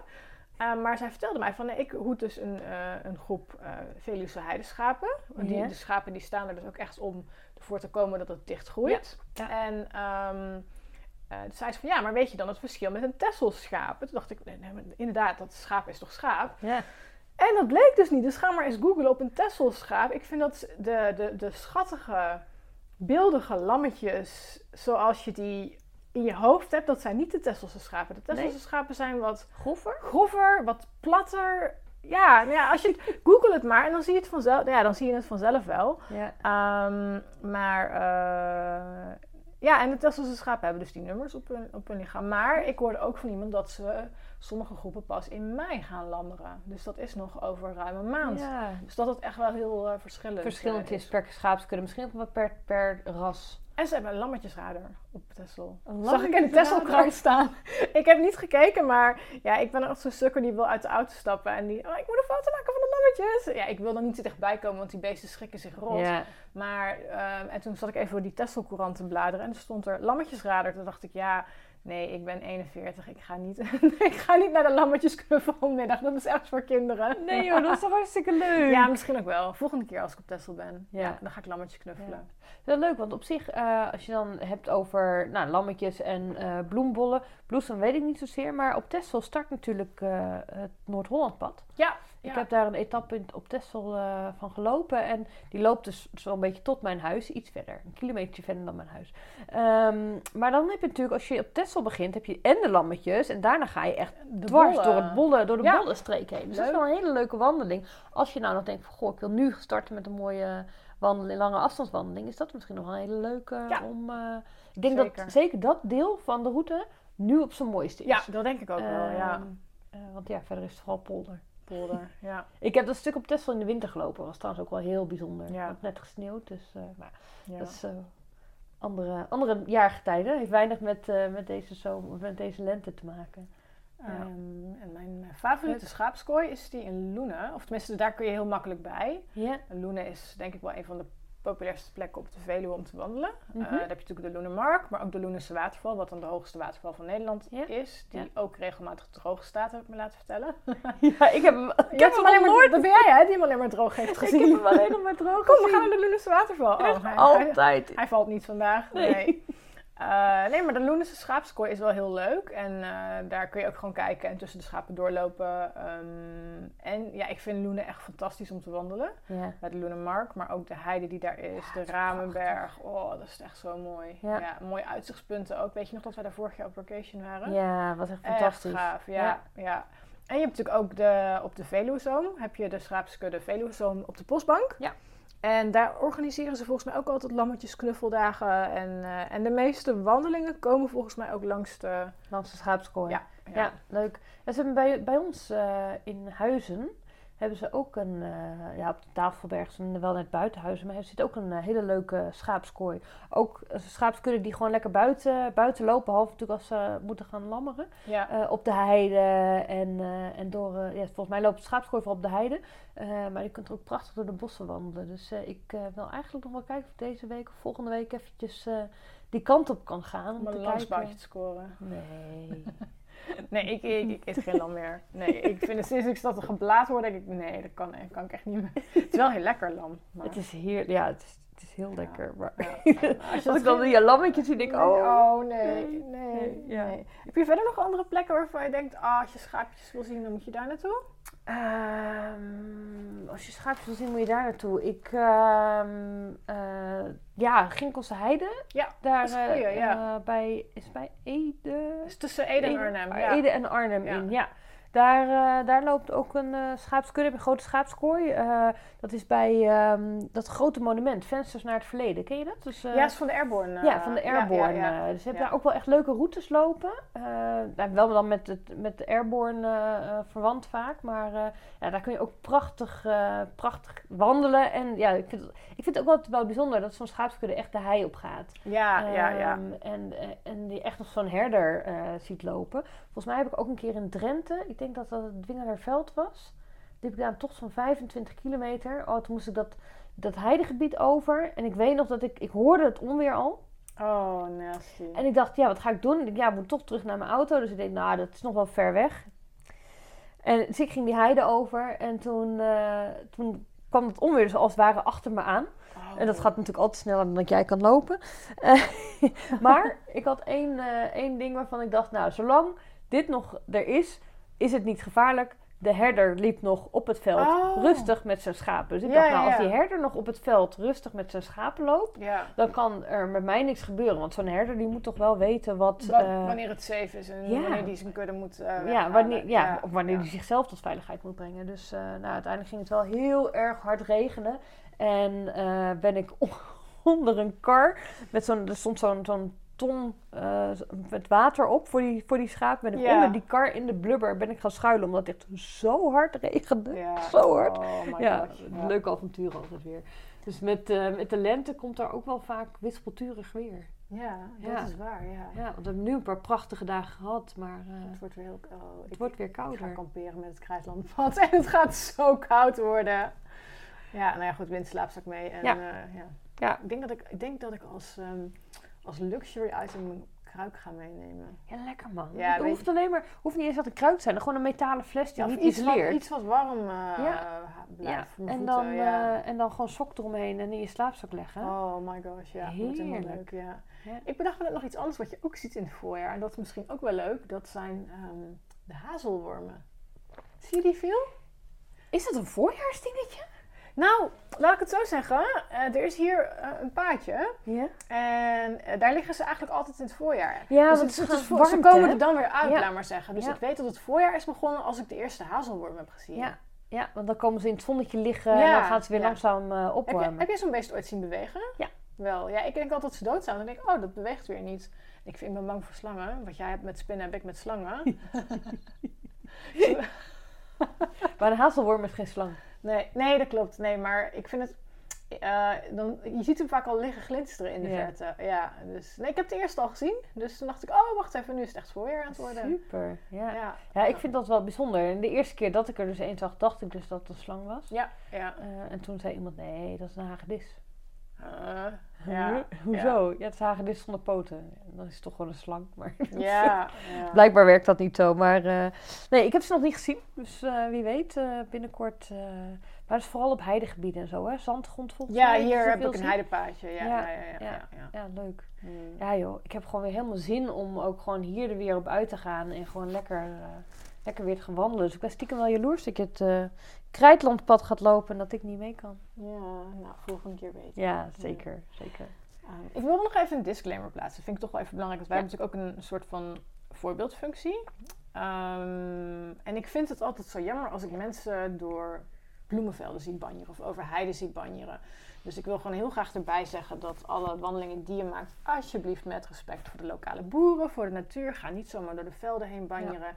[0.58, 3.60] Eh, maar zij vertelde mij van, nee, ik hoed dus een, eh, een groep
[4.06, 5.18] uh, heideschapen.
[5.28, 5.68] Want Die.
[5.68, 7.26] De schapen die staan er dus ook echt om
[7.58, 9.18] ervoor te komen dat het dicht groeit.
[9.34, 9.66] Ja, ja.
[9.66, 9.88] En
[11.28, 14.02] eh, toen zei ze van, ja, maar weet je dan het verschil met een Tesselschaap?
[14.02, 14.60] En toen dacht ik, nee,
[14.96, 16.58] inderdaad, dat schaap is toch schaap?
[16.60, 16.84] Ja.
[17.36, 18.24] En dat bleek dus niet.
[18.24, 20.12] Dus ga maar eens googlen op een Tesselschaap.
[20.12, 22.42] Ik vind dat de, de, de schattige,
[22.96, 25.78] beeldige lammetjes, zoals je die
[26.16, 28.16] in je hoofd hebt, dat zijn niet de Tesselse schapen.
[28.16, 28.60] De Tesselse Nee.
[28.60, 29.98] schapen zijn wat Grover?
[30.02, 31.76] grover, wat platter.
[32.02, 34.64] Ja, nou ja, als je het, google het maar en dan zie je het vanzelf.
[34.64, 36.00] nou Ja, dan zie je het vanzelf wel.
[36.10, 36.34] Ja.
[36.42, 37.20] Ehm,
[37.52, 39.12] maar eh,
[39.60, 42.28] ja, en de Tesselse schapen hebben dus die nummers op hun, op hun lichaam.
[42.28, 44.04] Maar ik hoorde ook van iemand dat ze
[44.40, 46.62] sommige groepen pas in mei gaan lammeren.
[46.64, 48.40] Dus dat is nog over ruim een maand.
[48.40, 48.70] ja.
[48.84, 51.82] Dus dat het echt wel heel eh, verschillend, Verschillend eh, is per schaapskudde.
[51.82, 53.64] Misschien ook wel per, per ras.
[53.76, 55.80] En ze hebben een lammetjesrader op Tessel.
[55.86, 56.64] Een Zag ik in de lammetjesrader?
[56.64, 57.56] Tesselkrant staan.
[58.00, 60.88] ik heb niet gekeken, maar ja, ik ben echt zo'n sukker die wil uit de
[60.88, 61.56] auto stappen.
[61.56, 63.56] En die, oh, ik moet een foto maken van de lammetjes.
[63.56, 66.08] Ja, ik wil dan niet te dichtbij komen, want die beesten schrikken zich rot.
[66.52, 69.86] Maar, ehm, en toen zat ik even door die Tesselcourant te bladeren en er stond
[69.86, 70.74] er lammetjesradar.
[70.74, 71.46] Toen dacht ik, ja,
[71.86, 73.08] nee, ik ben 41.
[73.08, 73.60] Ik ga niet,
[74.10, 76.00] ik ga niet naar de lammetjesknuffelmiddag.
[76.00, 77.26] Dat is echt voor kinderen.
[77.26, 78.72] Nee joh, dat is toch hartstikke leuk.
[78.72, 79.54] Ja, misschien ook wel.
[79.54, 80.88] Volgende keer als ik op Tessel ben.
[80.92, 81.00] Ja.
[81.00, 81.18] Ja.
[81.22, 82.30] dan ga ik lammetjes knuffelen.
[82.64, 86.60] Wel leuk, want op zich, eh, als je dan hebt over nou, lammetjes en eh,
[86.70, 87.22] bloembollen.
[87.46, 91.66] Bloesem weet ik niet zozeer, maar op Texel start natuurlijk eh, het Noord-Hollandpad.
[91.74, 95.06] Ja, Ik heb daar een etappe op Texel eh, van gelopen.
[95.06, 97.82] En die loopt dus zo'n beetje tot mijn huis, iets verder.
[97.86, 99.14] Een kilometer verder dan mijn huis.
[99.48, 102.70] Ehm, maar dan heb je natuurlijk, als je op Texel begint, heb je en de
[102.70, 103.30] lammetjes.
[103.30, 105.78] En daarna ga je echt De dwars door, het bolle, door de Ja.
[105.78, 106.48] bollenstreek heen.
[106.48, 107.86] Dus dat is wel een hele leuke wandeling.
[108.12, 110.66] Als je nou nog denkt van, goh, ik wil nu starten met een mooie
[111.00, 112.28] wandeling, lange afstandswandeling.
[112.28, 113.82] Is dat misschien nog wel een hele leuke Ja.
[113.84, 114.10] om...
[114.10, 114.36] eh,
[114.74, 115.24] ik denk Zeker.
[115.24, 116.86] dat zeker dat deel van de route
[117.16, 118.10] nu op zijn mooiste is.
[118.26, 119.34] Ja, dat denk ik ook wel, ja.
[119.34, 119.44] Ehm,
[119.90, 121.42] eh, want ja, verder is het vooral polder.
[121.66, 122.46] Polder, ja.
[122.60, 124.26] Ik heb dat stuk op Texel in de winter gelopen.
[124.26, 125.52] was trouwens ook wel heel bijzonder.
[125.52, 125.60] Ja.
[125.60, 127.12] Het had net gesneeuwd, dus eh, maar
[127.44, 127.58] ja.
[127.58, 127.92] dat is eh,
[128.78, 130.38] andere, andere jaargetijden.
[130.38, 133.50] Heeft weinig met, eh, met, deze zomer, met deze lente te maken.
[133.98, 137.54] Ehm, en mijn favoriete schaapskooi is die in Loenen.
[137.54, 139.24] Of tenminste, daar kun je heel makkelijk bij.
[139.32, 141.06] Ja, Loenen is denk ik wel een van de
[141.50, 143.30] populairste plekken op de Veluwe om te wandelen.
[143.54, 146.26] Eh, daar heb je natuurlijk de Loenermark, maar ook de Loenense waterval, wat dan de
[146.26, 147.66] hoogste waterval van Nederland Ja.
[147.68, 148.06] is.
[148.10, 148.28] Die Ja.
[148.42, 150.56] ook regelmatig droog staat, heb ik me laten vertellen.
[151.20, 153.14] ja ik heb hem, ik Je heb hebt hem alleen maar, nooit dat ben jij
[153.18, 154.40] hè, die hem alleen maar droog heeft Ik gezien.
[154.42, 156.74] heb hem alleen maar droog Kom, we gaan naar de Loenense waterval.
[156.78, 157.92] Oh, Echt hij, hij, altijd.
[157.96, 158.94] hij valt niet vandaag.
[158.94, 159.14] Nee.
[159.14, 159.46] Nee.
[159.96, 162.50] Eh, nee, maar de Loenense schaapskooi is wel heel leuk.
[162.50, 165.76] En eh, daar kun je ook gewoon kijken en tussen de schapen doorlopen.
[165.76, 169.10] Ehm, en ja, ik vind Loenen echt fantastisch om te wandelen.
[169.26, 169.54] Ja.
[169.60, 171.72] Bij de Loenenmark, maar ook de heide die daar is.
[171.74, 172.80] de Ramenberg.
[172.80, 174.18] Oh, dat is echt zo mooi.
[174.22, 174.40] Ja.
[174.40, 174.58] Ja.
[174.62, 175.74] mooie uitzichtspunten ook.
[175.74, 177.54] Weet je nog dat wij daar vorig jaar op vacation waren?
[177.54, 178.74] ja, was echt Echt fantastisch.
[178.74, 179.40] gaaf, ja, Ja.
[179.56, 179.86] ja.
[180.28, 184.18] En je hebt natuurlijk ook de, op de Veluwezoom, heb je de schaapskudde Veluwezoom op
[184.18, 184.76] de postbank.
[184.80, 184.92] Ja.
[185.46, 188.72] En daar organiseren ze volgens mij ook altijd lammetjes knuffeldagen.
[188.72, 192.06] En, eh, en de meeste wandelingen komen volgens mij ook langs de...
[192.30, 193.12] Langs de schaapskooi.
[193.12, 193.22] Ja,
[193.54, 194.20] Ja, leuk.
[194.44, 196.90] En ze hebben bij, bij ons eh, in Huizen
[197.38, 201.04] hebben ze ook een, eh, ja, op de Tafelberg, zijn wel net buitenhuizen, maar er
[201.04, 203.02] zit ook een eh, hele leuke schaapskooi.
[203.30, 207.48] Ook uh, schaapskudden die gewoon lekker buiten, buiten lopen, behalve natuurlijk als ze moeten gaan
[207.48, 207.88] lammeren.
[208.06, 208.30] ja.
[208.30, 209.18] Eh, op de heide
[209.68, 210.00] en,
[210.36, 212.60] en door, ja, volgens mij loopt het schaapskooi vooral op de heide.
[213.32, 215.08] Maar je kunt er ook prachtig door de bossen wandelen.
[215.08, 218.68] Dus ik wil eigenlijk nog wel kijken of deze week of volgende week eventjes
[219.30, 220.36] die kant op kan gaan.
[220.36, 221.20] om te een kijken.
[221.20, 221.76] scoren.
[221.80, 222.64] Nee.
[223.50, 225.02] Nee, ik, ik, ik eet geen lam meer.
[225.12, 228.12] Nee, ik vind het sinds ik dat geblaad word, denk ik, nee, dat kan, dat
[228.12, 228.72] kan ik echt niet meer.
[228.74, 230.00] Het is wel heel lekker lam.
[230.12, 232.34] Maar, Het is hier, ja, het is, het is heel lekker.
[232.38, 232.68] Maar ja.
[233.34, 234.88] Als je ik dan geen- die lammetjes zie, denk ik, oh.
[234.92, 236.88] oh, nee, nee, nee, nee, ja.
[236.88, 237.06] nee.
[237.26, 240.24] Heb je verder nog andere plekken waarvan je denkt, ah, als je schaapjes wil zien,
[240.24, 241.02] dan moet je daar naartoe?
[241.46, 244.84] Ehm, als je schaapjes wil zien, moet je daar naartoe.
[244.84, 248.64] Ik, ehm eh, ja, Ginkelse Heide.
[248.68, 250.16] Ja, Daar is goeie, eh, ja.
[250.16, 251.94] eh, bij, is bij Ede?
[252.04, 253.32] Dus tussen Ede en Arnhem, ja.
[253.32, 254.14] Ede en Arnhem Ja.
[254.16, 254.48] in, ja.
[254.96, 255.28] Daar,
[255.60, 258.30] eh, daar loopt ook een eh schaapskudde, een grote schaapskooi.
[258.30, 258.68] Eh,
[259.00, 262.24] dat is bij ehm, dat grote monument, Vensters naar het Verleden.
[262.24, 262.64] Ken je dat?
[262.64, 263.84] Dus, Ja, is van de Airborne.
[263.84, 264.74] Ja, van de ja, Airborne.
[264.74, 265.06] Ja, ja.
[265.06, 265.46] eh, dus je hebt Ja.
[265.46, 266.92] daar ook wel echt leuke routes lopen.
[267.76, 269.68] Nou, wel dan met, het, met de Airborne
[270.28, 271.02] verwant vaak.
[271.02, 271.32] Maar
[271.80, 273.06] ja, daar kun je ook prachtig,
[273.56, 274.72] prachtig wandelen.
[274.72, 277.56] En ja, ik vind, het- ik vind het ook wel, wel bijzonder dat zo'n schaapskudde
[277.56, 278.52] echt de hei op gaat.
[278.62, 279.52] Ja, ja, ja.
[279.52, 281.84] Ehm, en, en die echt nog zo'n herder
[282.20, 282.84] ziet lopen.
[283.16, 286.14] Volgens mij heb ik ook een keer in Drenthe, ik denk dat dat het Dwingelerveld
[286.14, 286.54] was.
[287.00, 289.04] Die heb ik daar een tocht van 25 kilometer.
[289.08, 289.76] Oh, toen moest ik dat,
[290.16, 291.52] dat heidegebied over.
[291.56, 293.64] En ik weet nog dat ik, ik hoorde het onweer al.
[294.02, 295.04] Oh, nasty.
[295.14, 296.28] En ik dacht, ja, wat ga ik doen?
[296.28, 297.60] Ik ja, ik moet toch terug naar mijn auto.
[297.60, 299.28] Dus ik denk, nou, dat is nog wel ver weg.
[300.42, 304.56] En dus ik ging die heide over en toen, eh, toen kwam het onweer dus
[304.56, 305.66] als het ware achter me aan.
[305.96, 306.20] Oh.
[306.22, 308.20] En dat gaat natuurlijk altijd sneller dan dat jij kan lopen.
[309.62, 312.68] Maar ik had één, eh, één ding waarvan ik dacht, nou, zolang
[313.16, 314.20] dit nog er is,
[314.58, 315.56] is het niet gevaarlijk.
[315.78, 317.84] De herder liep nog op het veld Oh.
[317.84, 318.90] rustig met zijn schapen.
[319.00, 321.32] Dus ik Ja, dacht, nou, ja, als die herder nog op het veld rustig met
[321.32, 322.46] zijn schapen loopt, Ja.
[322.56, 324.20] dan kan er met mij niks gebeuren.
[324.20, 326.06] Want zo'n herder die moet toch wel weten wat...
[326.06, 327.62] Wa- eh, wanneer het safe is en ja.
[327.62, 331.24] wanneer die zijn kudde moet eh ja, wanneer, ja, of wanneer hij zichzelf tot veiligheid
[331.24, 331.66] moet brengen.
[331.66, 334.60] Dus eh, nou, uiteindelijk ging het wel heel erg hard regenen.
[334.98, 335.54] En
[336.02, 336.32] ben ik
[337.04, 337.98] onder een kar
[338.32, 340.70] met zo'n, er stond zo'n zo'n ton eh,
[341.10, 342.82] met water op voor die, voor die schaap.
[342.82, 343.16] Ben ik Ja.
[343.16, 346.36] onder die kar in de blubber ben ik gaan schuilen omdat het echt zo hard
[346.36, 346.94] regende.
[346.94, 347.22] Ja.
[347.32, 347.78] Zo hard.
[347.78, 348.48] Oh ja.
[348.72, 348.88] Ja.
[348.88, 350.02] leuk avontuur altijd weer.
[350.44, 353.86] Dus met, eh, met de lente komt daar ook wel vaak wispelturig weer.
[354.08, 355.50] Ja, dat is waar, ja.
[355.56, 358.46] Ja, want we hebben nu een paar prachtige dagen gehad, maar eh, Het wordt weer
[358.46, 358.60] heel...
[358.72, 359.92] Oh, het ik, wordt weer ik ga kouder.
[359.92, 363.32] kamperen met het Kruislandpad en het gaat zo koud worden.
[364.12, 365.50] Ja, nou ja, goed, windslaapzak mee.
[365.50, 365.74] En, Ja.
[366.14, 366.26] ja.
[366.56, 366.80] Ja.
[366.82, 368.46] Ik denk dat ik, ik, denk dat ik als, ehm,
[369.06, 371.58] als luxury item een kruik ga meenemen.
[371.66, 372.30] Ja, lekker man.
[372.34, 374.62] Ja, het hoeft alleen maar, hoeft niet eens dat een kruid te zijn, gewoon een
[374.62, 376.14] metalen fles die Ja, of iets, wat, isoleert.
[376.14, 376.86] iets wat warm eh,
[377.18, 377.62] Ja.
[377.98, 378.46] blijft ja.
[378.46, 379.36] En, dan, ja.
[379.42, 381.62] eh, en dan gewoon sok eromheen en in je slaapzak leggen.
[381.62, 382.66] Oh my gosh, ja.
[382.66, 383.26] Dat Heerlijk.
[383.26, 383.82] leuk, ja.
[384.24, 386.34] Ik bedacht net nog iets anders wat je ook ziet in het voorjaar.
[386.34, 387.50] En dat is misschien ook wel leuk.
[387.50, 388.52] Dat zijn ehm,
[388.84, 389.86] de hazelwormen.
[390.60, 391.28] Zie je die veel?
[392.10, 393.44] Is dat een voorjaarsdingetje?
[393.96, 395.46] Nou, laat ik het zo zeggen.
[395.70, 397.54] Eh, er is hier eh, een paadje.
[397.64, 397.88] Ja.
[398.08, 400.66] En eh, daar liggen ze eigenlijk altijd in het voorjaar.
[400.70, 402.10] Ja, dus het, ze komen hè?
[402.10, 402.80] er dan weer uit, Ja.
[402.80, 403.36] laat maar zeggen.
[403.36, 403.54] Dus Ja.
[403.54, 406.36] ik weet dat het voorjaar is begonnen als ik de eerste hazelworm heb gezien.
[406.36, 406.58] Ja.
[406.88, 409.72] Ja, want dan komen ze in het zonnetje liggen en dan gaan ze weer langzaam
[409.72, 410.40] eh, Heb, je, opwarmen.
[410.40, 411.62] heb je zo'n beest ooit zien bewegen?
[411.78, 411.88] Ja.
[412.16, 413.58] Wel, ja, ik denk altijd dat ze dood zijn.
[413.58, 414.92] Dan denk ik, oh, dat beweegt weer niet.
[415.24, 416.46] Ik vind, ik ben bang voor slangen.
[416.46, 418.02] Wat jij hebt met spinnen, heb ik met slangen.
[421.40, 422.56] Maar een hazelworm is geen slang.
[422.86, 423.78] Nee, nee, dat klopt.
[423.78, 424.76] Nee, maar ik vind het...
[425.42, 428.44] eh, dan, je ziet hem vaak al liggen glinsteren in de verte.
[428.44, 429.18] Ja, dus...
[429.18, 430.16] Nee, ik heb het eerst al gezien.
[430.34, 432.64] Dus toen dacht ik, oh, wacht even, nu is het echt voorjaar aan het worden.
[432.70, 433.54] Super, ja.
[433.54, 435.10] Ja, Ja, ik vind dat wel bijzonder.
[435.10, 437.30] En de eerste keer dat ik er dus een zag, dacht ik dus dat het
[437.30, 437.90] een slang was.
[437.90, 438.56] Ja, ja.
[438.60, 440.76] Eh, en toen zei iemand, nee, dat is een hagedis.
[441.40, 441.86] Eh,
[442.28, 443.36] ja, Hoezo?
[443.38, 443.46] Ja.
[443.46, 444.74] het is een hagedis zonder poten.
[444.86, 445.86] Dan is het toch gewoon een slang.
[445.96, 447.30] Maar ja, ja.
[447.34, 448.34] Blijkbaar werkt dat niet zo.
[448.34, 448.86] Maar eh,
[449.30, 450.18] nee, ik heb ze nog niet gezien.
[450.34, 452.30] Dus eh, wie weet, eh, binnenkort.
[452.30, 454.58] maar het is vooral op heidegebieden en zo, hè?
[454.58, 455.58] Zandgrond volgens Ja, mij.
[455.60, 456.90] dat hier heb ik een heidepaadje.
[456.90, 457.44] Ja, Ja, ja, ja.
[457.44, 457.66] ja, ja.
[457.70, 458.10] ja, ja.
[458.12, 458.64] Ja, leuk.
[458.80, 458.92] Hmm.
[459.20, 462.08] Ja joh, ik heb gewoon weer helemaal zin om ook gewoon hier er weer op
[462.08, 462.72] uit te gaan.
[462.72, 463.48] En gewoon lekker,
[464.26, 465.06] lekker weer te gaan wandelen.
[465.06, 466.64] Dus ik ben stiekem wel jaloers dat je het eh
[467.12, 469.18] Krijtlandpad gaat lopen en dat ik niet mee kan.
[469.34, 469.60] Ja,
[470.02, 471.02] nou, volgende keer weten.
[471.02, 471.84] Ja, zeker.
[471.90, 472.26] zeker.
[472.64, 474.36] Um, ik wil nog even een disclaimer plaatsen.
[474.36, 475.28] Dat vind ik toch wel even belangrijk.
[475.28, 475.50] Want wij Ja.
[475.50, 476.58] hebben natuurlijk ook een soort van
[476.92, 477.84] voorbeeldfunctie.
[478.32, 482.24] Ehm, en ik vind het altijd zo jammer als ik mensen door
[482.68, 485.00] bloemenvelden zie banjeren of over heide zie banjeren.
[485.42, 489.26] Dus ik wil gewoon heel graag erbij zeggen dat alle wandelingen die je maakt, alsjeblieft
[489.26, 491.54] met respect voor de lokale boeren, voor de natuur.
[491.54, 493.36] Ga niet zomaar door de velden heen banjeren.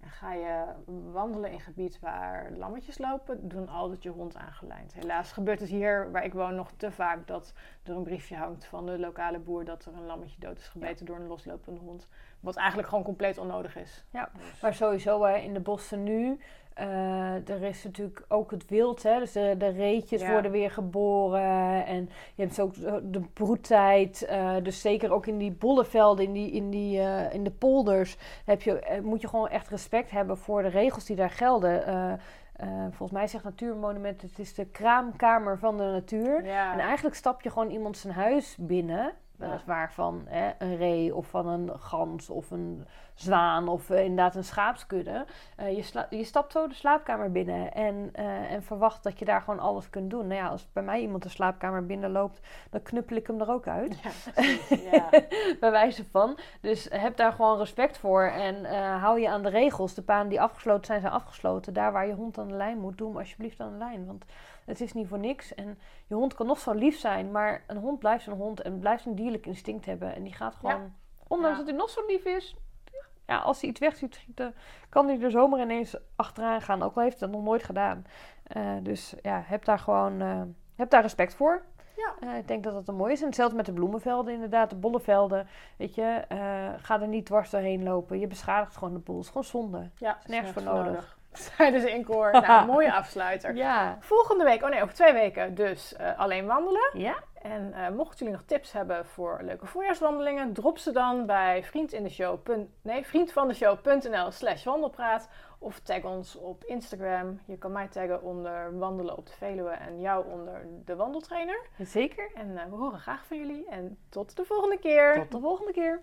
[0.00, 0.64] En ga je
[1.12, 4.94] wandelen in gebied waar lammetjes lopen, doe dan altijd je hond aangelijnd.
[4.94, 8.64] Helaas gebeurt het hier waar ik woon nog te vaak dat er een briefje hangt
[8.64, 12.08] van de lokale boer dat er een lammetje dood is gebeten door een loslopende hond.
[12.40, 14.04] Wat eigenlijk gewoon compleet onnodig is.
[14.10, 16.40] Ja, Dus- Maar sowieso hè, in de bossen nu,
[16.80, 19.02] eh, er is natuurlijk ook het wild.
[19.02, 19.18] Hè?
[19.18, 20.30] Dus de, de reetjes Ja.
[20.32, 21.86] worden weer geboren.
[21.86, 24.22] En je hebt ook zo de broedtijd.
[24.24, 28.16] eh, dus zeker ook in die bollevelden, in, die, in, die, eh, in de polders,
[28.44, 31.86] heb je, eh, moet je gewoon echt respect hebben voor de regels die daar gelden.
[31.86, 36.44] Eh, eh, volgens mij zegt Natuurmonument, het is de kraamkamer van de natuur.
[36.44, 36.72] Ja.
[36.72, 39.12] En eigenlijk stap je gewoon iemand zijn huis binnen.
[39.40, 44.34] Weliswaar van hè, een ree of van een gans of een zwaan of eh, inderdaad
[44.34, 45.24] een schaapskudde.
[45.56, 49.24] Eh, je, sla- je stapt zo de slaapkamer binnen en, eh, en verwacht dat je
[49.24, 50.26] daar gewoon alles kunt doen.
[50.26, 53.66] Nou ja, als bij mij iemand de slaapkamer binnenloopt, dan knuppel ik hem er ook
[53.66, 53.98] uit.
[54.00, 54.10] Ja.
[54.92, 55.08] Ja.
[55.60, 56.38] bij wijze van.
[56.60, 58.64] Dus heb daar gewoon respect voor en
[58.98, 59.94] hou je aan de regels.
[59.94, 61.72] De paden die afgesloten zijn, zijn afgesloten.
[61.72, 64.06] Daar waar je hond aan de lijn moet, doe hem alsjeblieft aan de lijn.
[64.06, 64.24] Want
[64.70, 65.54] het is niet voor niks.
[65.54, 68.78] En je hond kan nog zo lief zijn, maar een hond blijft een hond en
[68.78, 70.14] blijft een dierlijk instinct hebben.
[70.14, 70.94] En die gaat gewoon,
[71.28, 71.62] ondanks Ja.
[71.64, 72.56] dat hij nog zo lief is,
[73.30, 74.54] ja, als hij iets weg ziet schieten,
[74.88, 76.82] kan hij er zomaar ineens achteraan gaan.
[76.82, 78.04] Ook al heeft hij dat nog nooit gedaan.
[78.42, 80.42] Eh, dus ja, heb daar gewoon eh,
[80.76, 81.62] heb daar respect voor.
[81.96, 82.14] Ja.
[82.20, 83.20] Eh, ik denk dat dat een mooi is.
[83.20, 85.46] En hetzelfde met de bloemenvelden, inderdaad, de bollevelden.
[85.76, 86.24] Weet je,
[86.80, 88.18] ga er niet dwars doorheen lopen.
[88.18, 89.16] Je beschadigt gewoon de boel.
[89.16, 89.90] Het is gewoon zonde.
[89.94, 91.18] Ja, Is nergens voor nodig.
[91.56, 92.32] Zeiden ze in koor.
[92.32, 93.54] Nou, mooie afsluiter.
[93.54, 93.96] Ja.
[94.00, 96.90] Volgende week, oh nee, over twee weken dus eh, alleen wandelen.
[96.92, 97.14] Ja?
[97.42, 102.38] En uh, mochten jullie nog tips hebben voor leuke voorjaarswandelingen, drop ze dan bij vriendindeshow.
[102.82, 105.28] Nee, vriendvandeshow.nl slash wandelpraat.
[105.58, 107.40] Of tag ons op Instagram.
[107.46, 111.60] Je kan mij taggen onder wandelen op de Veluwe en jou onder de wandeltrainer.
[111.78, 112.30] Zeker.
[112.34, 113.68] En uh, we horen graag van jullie.
[113.68, 115.14] En tot de volgende keer.
[115.14, 116.00] Tot de volgende keer.